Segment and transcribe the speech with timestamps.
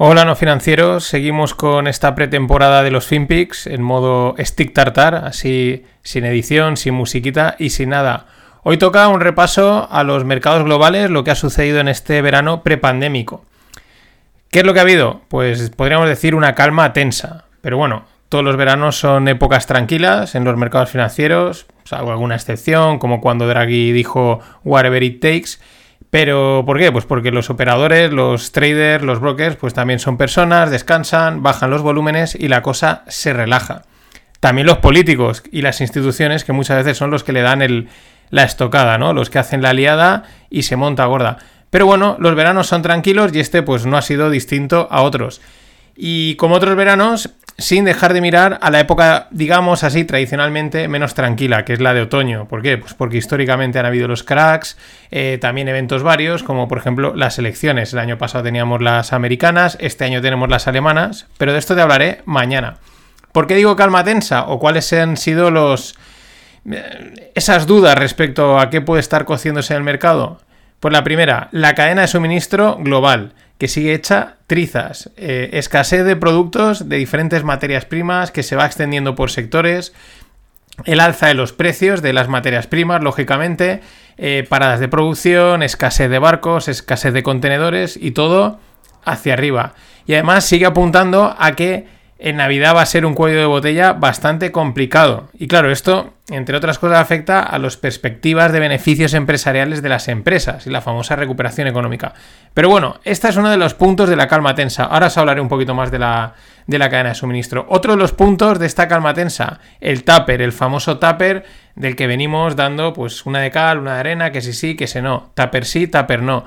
[0.00, 5.86] Hola no financieros, seguimos con esta pretemporada de los FinPix en modo stick tartar, así
[6.04, 8.26] sin edición, sin musiquita y sin nada.
[8.62, 12.62] Hoy toca un repaso a los mercados globales, lo que ha sucedido en este verano
[12.62, 13.44] prepandémico.
[14.52, 15.22] ¿Qué es lo que ha habido?
[15.26, 20.44] Pues podríamos decir una calma tensa, pero bueno, todos los veranos son épocas tranquilas en
[20.44, 25.58] los mercados financieros, salvo alguna excepción, como cuando Draghi dijo whatever it takes
[26.10, 26.90] pero, ¿por qué?
[26.90, 31.82] Pues porque los operadores, los traders, los brokers, pues también son personas, descansan, bajan los
[31.82, 33.82] volúmenes y la cosa se relaja.
[34.40, 37.88] También los políticos y las instituciones, que muchas veces son los que le dan el,
[38.30, 39.12] la estocada, ¿no?
[39.12, 41.38] Los que hacen la liada y se monta gorda.
[41.70, 45.42] Pero bueno, los veranos son tranquilos y este pues no ha sido distinto a otros.
[45.94, 51.14] Y como otros veranos, sin dejar de mirar a la época, digamos así, tradicionalmente menos
[51.14, 52.46] tranquila, que es la de otoño.
[52.46, 52.78] ¿Por qué?
[52.78, 54.78] Pues porque históricamente han habido los cracks,
[55.10, 57.92] eh, también eventos varios, como por ejemplo las elecciones.
[57.92, 61.80] El año pasado teníamos las americanas, este año tenemos las alemanas, pero de esto te
[61.80, 62.76] hablaré mañana.
[63.32, 64.46] ¿Por qué digo calma tensa?
[64.46, 65.96] ¿O cuáles han sido los...
[66.70, 70.40] Eh, esas dudas respecto a qué puede estar cociéndose en el mercado?
[70.80, 75.10] Pues la primera, la cadena de suministro global que sigue hecha trizas.
[75.16, 79.92] Eh, escasez de productos de diferentes materias primas que se va extendiendo por sectores.
[80.84, 83.80] El alza de los precios de las materias primas, lógicamente.
[84.16, 88.60] Eh, paradas de producción, escasez de barcos, escasez de contenedores y todo
[89.04, 89.74] hacia arriba.
[90.06, 91.86] Y además sigue apuntando a que
[92.18, 95.28] en Navidad va a ser un cuello de botella bastante complicado.
[95.38, 100.08] Y claro, esto, entre otras cosas, afecta a las perspectivas de beneficios empresariales de las
[100.08, 102.14] empresas y la famosa recuperación económica.
[102.54, 104.84] Pero bueno, este es uno de los puntos de la calma tensa.
[104.84, 106.34] Ahora os hablaré un poquito más de la,
[106.66, 107.66] de la cadena de suministro.
[107.68, 111.44] Otro de los puntos de esta calma tensa, el tupper, el famoso tupper
[111.76, 114.88] del que venimos dando pues una de cal, una de arena, que sí sí, que
[114.88, 115.30] se no.
[115.34, 116.44] Tupper sí, tupper no.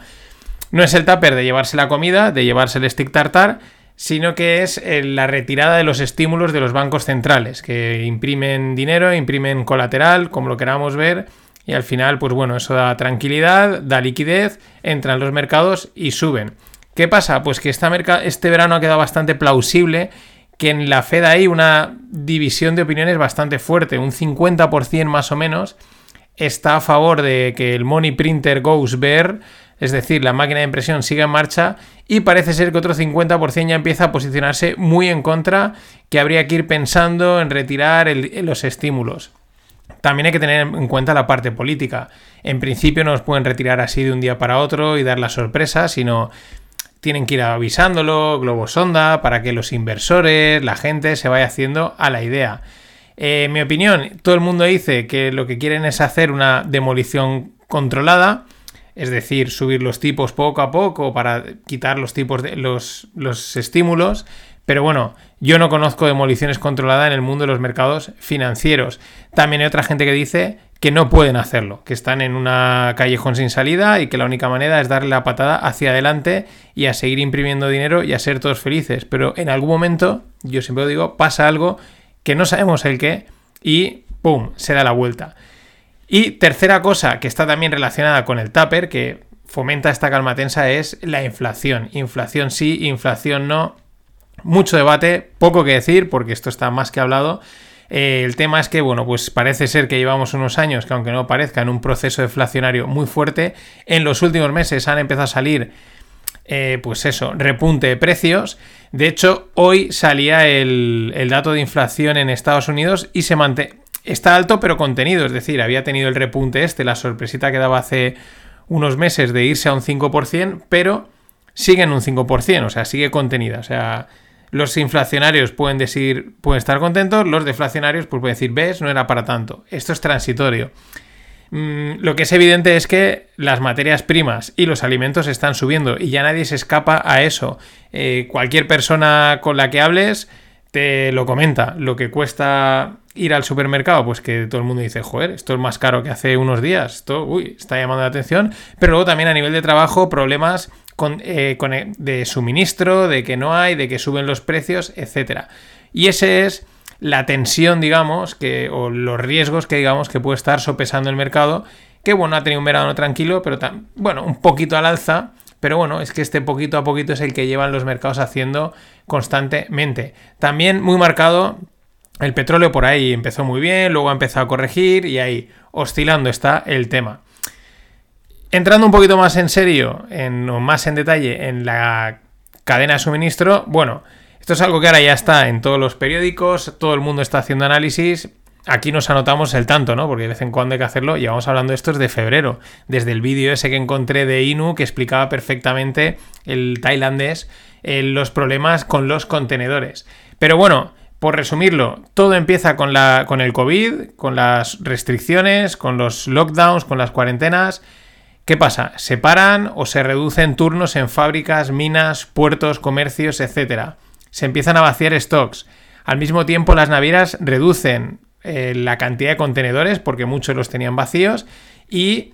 [0.71, 3.59] No es el tupper de llevarse la comida, de llevarse el stick tartar,
[4.01, 8.73] sino que es eh, la retirada de los estímulos de los bancos centrales, que imprimen
[8.73, 11.27] dinero, imprimen colateral, como lo queramos ver,
[11.67, 16.53] y al final, pues bueno, eso da tranquilidad, da liquidez, entran los mercados y suben.
[16.95, 17.43] ¿Qué pasa?
[17.43, 20.09] Pues que este verano ha quedado bastante plausible
[20.57, 25.35] que en la Fed hay una división de opiniones bastante fuerte, un 50% más o
[25.35, 25.77] menos
[26.37, 29.39] está a favor de que el money printer goes bear,
[29.81, 31.75] es decir, la máquina de impresión siga en marcha
[32.07, 35.73] y parece ser que otro 50% ya empieza a posicionarse muy en contra,
[36.07, 39.31] que habría que ir pensando en retirar los estímulos.
[40.01, 42.09] También hay que tener en cuenta la parte política.
[42.43, 45.29] En principio no los pueden retirar así de un día para otro y dar la
[45.29, 46.29] sorpresa, sino
[46.99, 51.95] tienen que ir avisándolo, globo sonda, para que los inversores, la gente se vaya haciendo
[51.97, 52.61] a la idea.
[53.17, 56.63] Eh, en mi opinión, todo el mundo dice que lo que quieren es hacer una
[56.63, 58.45] demolición controlada
[58.95, 63.55] es decir, subir los tipos poco a poco para quitar los tipos de los, los
[63.55, 64.25] estímulos.
[64.65, 68.99] Pero bueno, yo no conozco demoliciones controladas en el mundo de los mercados financieros.
[69.33, 73.35] También hay otra gente que dice que no pueden hacerlo, que están en una callejón
[73.35, 76.95] sin salida y que la única manera es darle la patada hacia adelante y a
[76.95, 79.05] seguir imprimiendo dinero y a ser todos felices.
[79.05, 81.77] Pero en algún momento, yo siempre lo digo, pasa algo
[82.23, 83.27] que no sabemos el qué
[83.61, 84.51] y ¡pum!
[84.55, 85.35] se da la vuelta.
[86.13, 90.69] Y tercera cosa que está también relacionada con el tupper, que fomenta esta calma tensa,
[90.69, 91.87] es la inflación.
[91.93, 93.77] Inflación sí, inflación no.
[94.43, 97.39] Mucho debate, poco que decir, porque esto está más que hablado.
[97.89, 101.13] Eh, el tema es que, bueno, pues parece ser que llevamos unos años que, aunque
[101.13, 103.53] no parezca, en un proceso deflacionario muy fuerte.
[103.85, 105.71] En los últimos meses han empezado a salir,
[106.43, 108.57] eh, pues eso, repunte de precios.
[108.91, 113.80] De hecho, hoy salía el, el dato de inflación en Estados Unidos y se mantiene
[114.03, 117.79] está alto pero contenido, es decir, había tenido el repunte este, la sorpresita que daba
[117.79, 118.15] hace
[118.67, 121.09] unos meses de irse a un 5%, pero
[121.53, 124.07] sigue en un 5%, o sea, sigue contenida, o sea,
[124.51, 129.07] los inflacionarios pueden decir, pueden estar contentos, los deflacionarios pues pueden decir, ves, no era
[129.07, 130.71] para tanto, esto es transitorio.
[131.51, 135.97] Mm, lo que es evidente es que las materias primas y los alimentos están subiendo
[135.99, 137.59] y ya nadie se escapa a eso.
[137.91, 140.29] Eh, cualquier persona con la que hables
[140.71, 141.75] te lo comenta.
[141.77, 145.59] Lo que cuesta ir al supermercado, pues que todo el mundo dice, joder, esto es
[145.59, 148.53] más caro que hace unos días, esto, está llamando la atención.
[148.79, 153.37] Pero luego también a nivel de trabajo, problemas con, eh, eh, de suministro, de que
[153.37, 155.41] no hay, de que suben los precios, etc.
[155.91, 156.65] Y ese es
[156.99, 161.65] la tensión, digamos, que, o los riesgos que digamos que puede estar sopesando el mercado,
[162.03, 163.59] que bueno, ha tenido un verano tranquilo, pero
[163.95, 167.33] bueno, un poquito al alza, pero bueno, es que este poquito a poquito es el
[167.33, 168.73] que llevan los mercados haciendo
[169.07, 170.13] constantemente.
[170.39, 171.59] También muy marcado
[172.19, 176.29] el petróleo por ahí empezó muy bien, luego ha empezado a corregir y ahí oscilando
[176.29, 177.21] está el tema.
[178.51, 182.19] Entrando un poquito más en serio, en, o más en detalle en la
[182.63, 184.03] cadena de suministro, bueno,
[184.39, 187.37] esto es algo que ahora ya está en todos los periódicos, todo el mundo está
[187.37, 188.29] haciendo análisis.
[188.67, 190.07] Aquí nos anotamos el tanto, ¿no?
[190.07, 191.17] Porque de vez en cuando hay que hacerlo.
[191.17, 194.83] Llevamos hablando de esto desde febrero, desde el vídeo ese que encontré de Inu que
[194.83, 197.49] explicaba perfectamente el tailandés
[197.83, 200.05] eh, los problemas con los contenedores.
[200.37, 205.97] Pero bueno, por resumirlo, todo empieza con, la, con el COVID, con las restricciones, con
[205.97, 207.81] los lockdowns, con las cuarentenas.
[208.45, 208.93] ¿Qué pasa?
[208.97, 213.93] Se paran o se reducen turnos en fábricas, minas, puertos, comercios, etc.
[214.29, 215.67] Se empiezan a vaciar stocks.
[216.03, 220.95] Al mismo tiempo, las navieras reducen eh, la cantidad de contenedores porque muchos los tenían
[220.95, 221.45] vacíos
[221.89, 222.33] y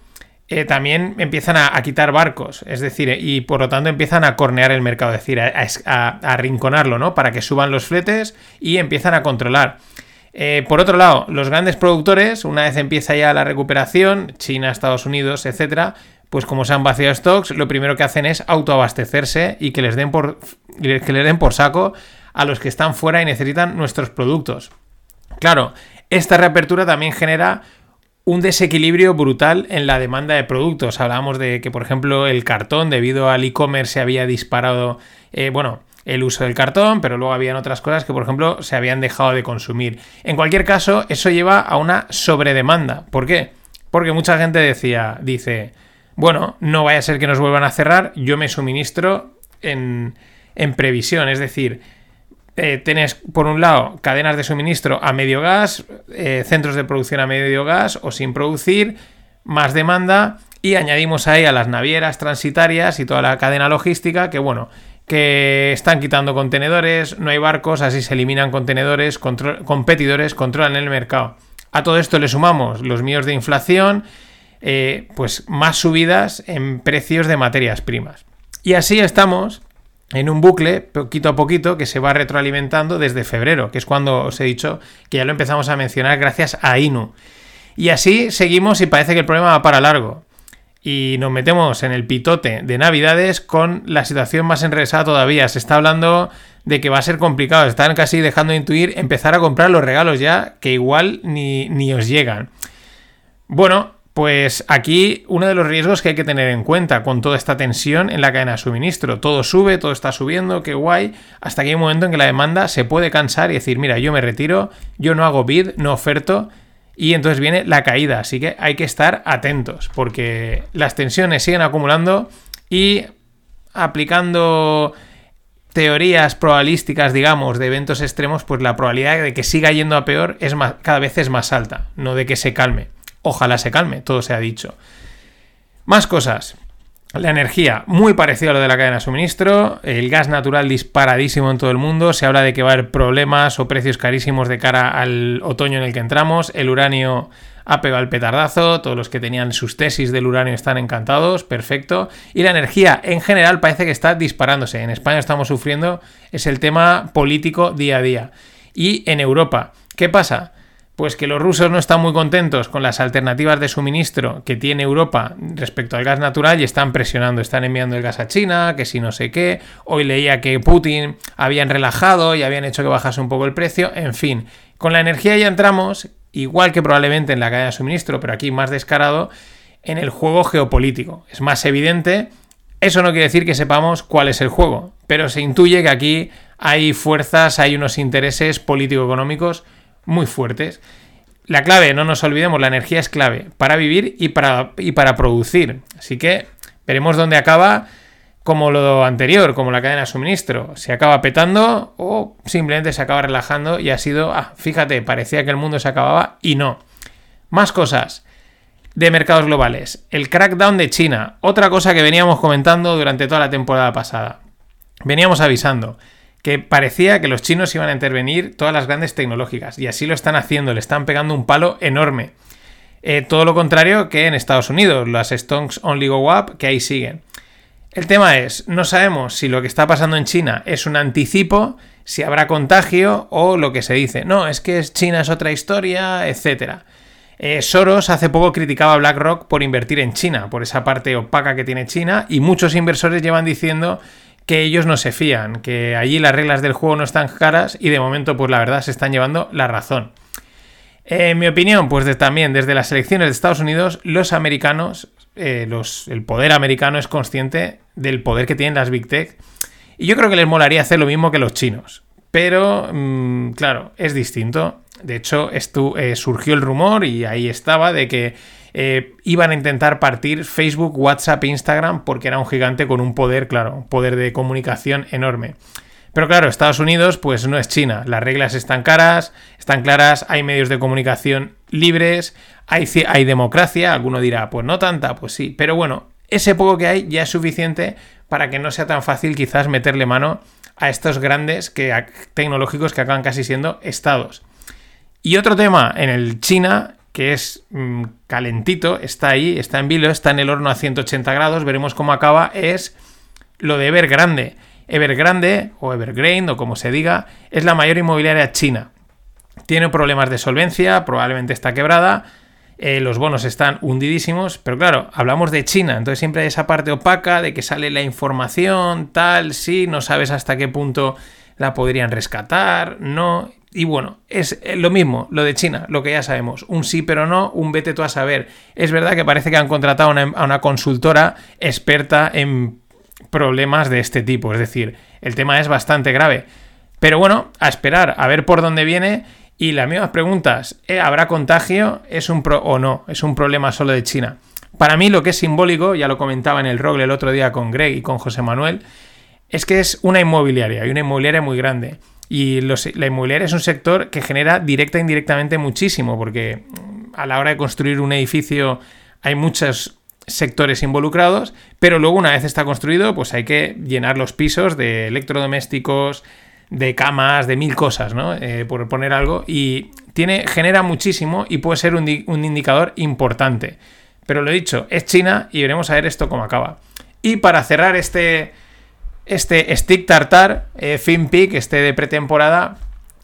[0.50, 4.72] eh, también empiezan a, quitar barcos, es decir, y por lo tanto empiezan a cornear
[4.72, 7.14] el mercado, es decir, a, arrinconarlo, ¿no?
[7.14, 9.80] Para que suban los fletes y empiezan a controlar.
[10.32, 15.06] Eh, por otro lado, los grandes productores, una vez empieza ya la recuperación, China, Estados
[15.06, 15.96] Unidos, etcétera,
[16.30, 19.98] pues como se han vaciado stocks, lo primero que hacen es autoabastecerse y que les
[19.98, 20.40] den por,
[20.82, 21.92] que les den por saco
[22.34, 24.72] a los que están fuera y necesitan nuestros productos.
[25.40, 25.74] Claro,
[26.10, 27.64] esta reapertura también genera
[28.24, 31.00] un desequilibrio brutal en la demanda de productos.
[31.00, 35.00] Hablábamos de que, por ejemplo, el cartón, debido al e-commerce, se había disparado,
[35.32, 38.76] eh, bueno, el uso del cartón, pero luego habían otras cosas que, por ejemplo, se
[38.76, 40.00] habían dejado de consumir.
[40.24, 43.06] En cualquier caso, eso lleva a una sobredemanda.
[43.12, 43.52] ¿Por qué?
[43.92, 45.74] Porque mucha gente decía, dice,
[46.16, 50.16] bueno, no vaya a ser que nos vuelvan a cerrar, yo me suministro en,
[50.56, 51.82] en previsión, es decir,
[52.58, 57.20] eh, tenés por un lado cadenas de suministro a medio gas, eh, centros de producción
[57.20, 58.98] a medio gas o sin producir,
[59.44, 64.40] más demanda y añadimos ahí a las navieras transitarias y toda la cadena logística que
[64.40, 64.70] bueno,
[65.06, 71.38] que están quitando contenedores, no hay barcos, así se eliminan contenedores, competidores controlan el mercado.
[71.72, 74.04] A todo esto le sumamos los míos de inflación,
[74.62, 78.26] eh, pues más subidas en precios de materias primas.
[78.64, 79.62] Y así estamos
[80.14, 84.24] en un bucle, poquito a poquito, que se va retroalimentando desde febrero, que es cuando
[84.24, 87.14] os he dicho que ya lo empezamos a mencionar gracias a Inu.
[87.76, 90.24] Y así seguimos y parece que el problema va para largo.
[90.82, 95.50] Y nos metemos en el pitote de Navidades con la situación más enrevesada todavía.
[95.50, 96.30] Se está hablando
[96.64, 97.68] de que va a ser complicado.
[97.68, 101.94] Están casi dejando de intuir empezar a comprar los regalos ya, que igual ni, ni
[101.94, 102.50] os llegan.
[103.48, 107.38] Bueno, pues aquí uno de los riesgos que hay que tener en cuenta con toda
[107.38, 109.20] esta tensión en la cadena de suministro.
[109.20, 112.26] Todo sube, todo está subiendo, qué guay, hasta que hay un momento en que la
[112.26, 115.94] demanda se puede cansar y decir, mira, yo me retiro, yo no hago bid, no
[115.94, 116.50] oferto,
[116.96, 118.20] y entonces viene la caída.
[118.20, 122.28] Así que hay que estar atentos, porque las tensiones siguen acumulando
[122.72, 123.06] y
[123.72, 124.94] aplicando
[125.74, 130.38] teorías probabilísticas, digamos, de eventos extremos, pues la probabilidad de que siga yendo a peor
[130.40, 132.97] es cada vez es más alta, no de que se calme.
[133.28, 134.76] Ojalá se calme, todo se ha dicho.
[135.84, 136.56] Más cosas.
[137.14, 141.52] La energía, muy parecida a lo de la cadena de suministro, el gas natural disparadísimo
[141.52, 144.48] en todo el mundo, se habla de que va a haber problemas o precios carísimos
[144.48, 147.30] de cara al otoño en el que entramos, el uranio
[147.66, 152.08] ha pegado el petardazo, todos los que tenían sus tesis del uranio están encantados, perfecto,
[152.34, 156.00] y la energía en general parece que está disparándose, en España estamos sufriendo,
[156.32, 158.32] es el tema político día a día,
[158.74, 160.54] y en Europa, ¿qué pasa?
[160.98, 164.82] Pues que los rusos no están muy contentos con las alternativas de suministro que tiene
[164.82, 168.84] Europa respecto al gas natural y están presionando, están enviando el gas a China, que
[168.84, 169.62] si no sé qué.
[169.86, 173.92] Hoy leía que Putin habían relajado y habían hecho que bajase un poco el precio.
[173.94, 174.48] En fin,
[174.80, 178.50] con la energía ya entramos, igual que probablemente en la cadena de suministro, pero aquí
[178.50, 179.30] más descarado,
[179.84, 181.28] en el juego geopolítico.
[181.30, 182.30] Es más evidente.
[182.82, 186.32] Eso no quiere decir que sepamos cuál es el juego, pero se intuye que aquí
[186.58, 189.64] hay fuerzas, hay unos intereses político-económicos
[190.08, 190.82] muy fuertes.
[191.46, 195.16] La clave, no nos olvidemos, la energía es clave para vivir y para, y para
[195.16, 195.82] producir.
[196.00, 196.48] Así que
[196.88, 197.88] veremos dónde acaba
[198.44, 200.72] como lo anterior, como la cadena de suministro.
[200.76, 205.52] Se acaba petando o simplemente se acaba relajando y ha sido, ah, fíjate, parecía que
[205.52, 206.80] el mundo se acababa y no.
[207.50, 208.26] Más cosas
[208.96, 210.06] de mercados globales.
[210.10, 214.40] El crackdown de China, otra cosa que veníamos comentando durante toda la temporada pasada.
[215.04, 215.98] Veníamos avisando
[216.48, 220.14] que parecía que los chinos iban a intervenir todas las grandes tecnológicas, y así lo
[220.14, 222.30] están haciendo, le están pegando un palo enorme.
[223.02, 226.80] Eh, todo lo contrario que en Estados Unidos, las Stonks Only Go Up, que ahí
[226.80, 227.20] siguen.
[227.92, 231.76] El tema es, no sabemos si lo que está pasando en China es un anticipo,
[232.06, 234.24] si habrá contagio o lo que se dice.
[234.24, 236.76] No, es que China es otra historia, etc.
[237.40, 241.58] Eh, Soros hace poco criticaba a BlackRock por invertir en China, por esa parte opaca
[241.58, 244.00] que tiene China, y muchos inversores llevan diciendo
[244.48, 247.90] que ellos no se fían, que allí las reglas del juego no están caras y
[247.90, 250.14] de momento pues la verdad se están llevando la razón.
[251.04, 256.08] En mi opinión, pues también desde las elecciones de Estados Unidos, los americanos, eh, los,
[256.08, 259.38] el poder americano es consciente del poder que tienen las Big Tech
[259.98, 262.04] Y yo creo que les molaría hacer lo mismo que los chinos.
[262.32, 264.82] Pero, mm, claro, es distinto.
[265.04, 268.36] De hecho, esto, eh, surgió el rumor y ahí estaba de que
[268.80, 273.48] eh, iban a intentar partir Facebook, WhatsApp Instagram porque era un gigante con un poder,
[273.48, 275.56] claro, poder de comunicación enorme.
[276.14, 278.04] Pero claro, Estados Unidos pues no es China.
[278.06, 282.36] Las reglas están caras, están claras, hay medios de comunicación libres,
[282.68, 283.96] hay, hay democracia.
[283.96, 285.56] Alguno dirá, pues no tanta, pues sí.
[285.58, 287.96] Pero bueno, ese poco que hay ya es suficiente
[288.30, 290.40] para que no sea tan fácil quizás meterle mano
[290.76, 292.06] a estos grandes que,
[292.36, 294.44] tecnológicos que acaban casi siendo estados.
[295.24, 300.12] Y otro tema en el China que es mm, calentito, está ahí, está en vilo,
[300.12, 302.96] está en el horno a 180 grados, veremos cómo acaba, es
[303.58, 304.56] lo de Evergrande.
[304.88, 308.92] Evergrande, o Evergrande, o como se diga, es la mayor inmobiliaria china.
[309.66, 312.26] Tiene problemas de solvencia, probablemente está quebrada,
[312.78, 316.92] eh, los bonos están hundidísimos, pero claro, hablamos de China, entonces siempre hay esa parte
[316.92, 321.16] opaca de que sale la información, tal, sí, no sabes hasta qué punto
[321.58, 326.12] la podrían rescatar, no, y bueno, es eh, lo mismo, lo de China, lo que
[326.12, 328.48] ya sabemos, un sí pero no, un vete tú a saber.
[328.76, 332.80] Es verdad que parece que han contratado a una consultora experta en
[333.30, 336.46] problemas de este tipo, es decir, el tema es bastante grave.
[337.00, 339.26] Pero bueno, a esperar, a ver por dónde viene.
[339.60, 342.02] Y las mismas preguntas, ¿eh, ¿habrá contagio?
[342.10, 343.04] ¿Es un pro o no?
[343.08, 344.38] ¿Es un problema solo de China?
[344.78, 347.52] Para mí lo que es simbólico, ya lo comentaba en el Rogle el otro día
[347.52, 348.84] con Greg y con José Manuel,
[349.50, 352.00] es que es una inmobiliaria, y una inmobiliaria muy grande.
[352.30, 356.64] Y la inmobiliaria es un sector que genera directa e indirectamente muchísimo, porque
[357.14, 358.80] a la hora de construir un edificio
[359.22, 364.34] hay muchos sectores involucrados, pero luego una vez está construido, pues hay que llenar los
[364.34, 366.24] pisos de electrodomésticos,
[366.70, 368.34] de camas, de mil cosas, ¿no?
[368.36, 369.46] Eh, por poner algo.
[369.48, 373.78] Y tiene, genera muchísimo y puede ser un, un indicador importante.
[374.26, 376.80] Pero lo he dicho, es China y veremos a ver esto cómo acaba.
[377.22, 378.52] Y para cerrar este,
[379.28, 382.78] este Stick Tartar, eh, FinPic, este de pretemporada,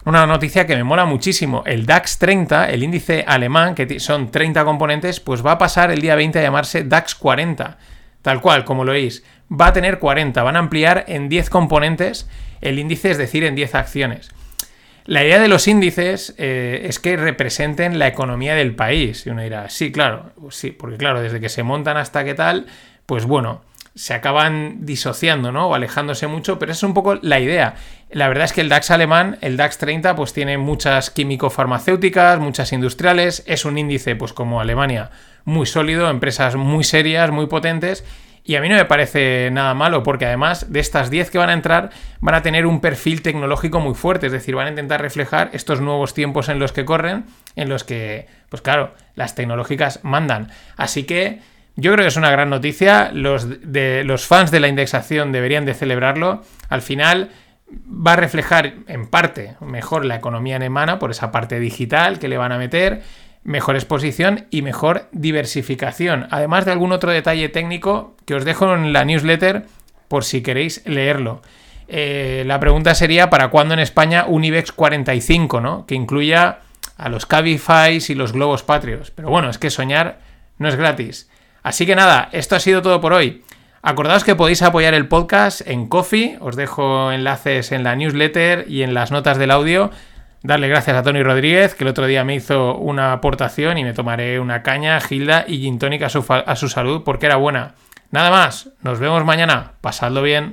[0.06, 1.64] una noticia que me mola muchísimo.
[1.66, 6.02] El DAX 30, el índice alemán, que son 30 componentes, pues va a pasar el
[6.02, 7.78] día 20 a llamarse DAX 40.
[8.22, 9.24] Tal cual, como lo veis.
[9.52, 12.30] Va a tener 40, van a ampliar en 10 componentes
[12.62, 14.32] el índice, es decir, en 10 acciones.
[15.06, 19.26] La idea de los índices eh, es que representen la economía del país.
[19.26, 22.68] Y uno dirá, sí, claro, sí, porque claro, desde que se montan hasta qué tal,
[23.06, 23.62] pues bueno,
[23.96, 25.68] se acaban disociando, ¿no?
[25.68, 27.76] O alejándose mucho, pero esa es un poco la idea.
[28.10, 32.74] La verdad es que el DAX alemán, el DAX 30, pues tiene muchas químico-farmacéuticas, muchas
[32.74, 35.12] industriales, es un índice, pues como Alemania,
[35.46, 38.04] muy sólido, empresas muy serias, muy potentes,
[38.46, 41.50] y a mí no me parece nada malo, porque además de estas 10 que van
[41.50, 45.02] a entrar, van a tener un perfil tecnológico muy fuerte, es decir, van a intentar
[45.02, 50.02] reflejar estos nuevos tiempos en los que corren, en los que, pues claro, las tecnológicas
[50.04, 50.52] mandan.
[50.76, 51.40] Así que
[51.75, 53.12] yo creo que es una gran noticia.
[53.13, 56.44] Los, de, los fans de la indexación deberían de celebrarlo.
[56.70, 57.32] Al final
[57.70, 62.38] va a reflejar en parte mejor la economía alemana por esa parte digital que le
[62.38, 63.01] van a meter,
[63.44, 66.27] mejor exposición y mejor diversificación.
[66.30, 69.65] Además de algún otro detalle técnico que os dejo en la newsletter
[70.08, 71.42] por si queréis leerlo.
[71.88, 75.86] Eh, la pregunta sería para cuándo en España un IBEX 45, ¿no?
[75.86, 76.60] Que incluya
[76.98, 79.12] a los Cabify y los globos patrios.
[79.12, 80.20] Pero bueno, es que soñar
[80.58, 81.30] no es gratis.
[81.63, 83.41] Así que nada, esto ha sido todo por hoy.
[83.82, 88.84] Acordaos que podéis apoyar el podcast en Coffee, os dejo enlaces en la newsletter y
[88.84, 89.89] en las notas del audio.
[90.41, 93.93] Darle gracias a Tony Rodríguez, que el otro día me hizo una aportación y me
[93.93, 97.75] tomaré una caña, Gilda y gin a su, a su salud porque era buena.
[98.12, 100.51] Nada más, nos vemos mañana, pasadlo bien.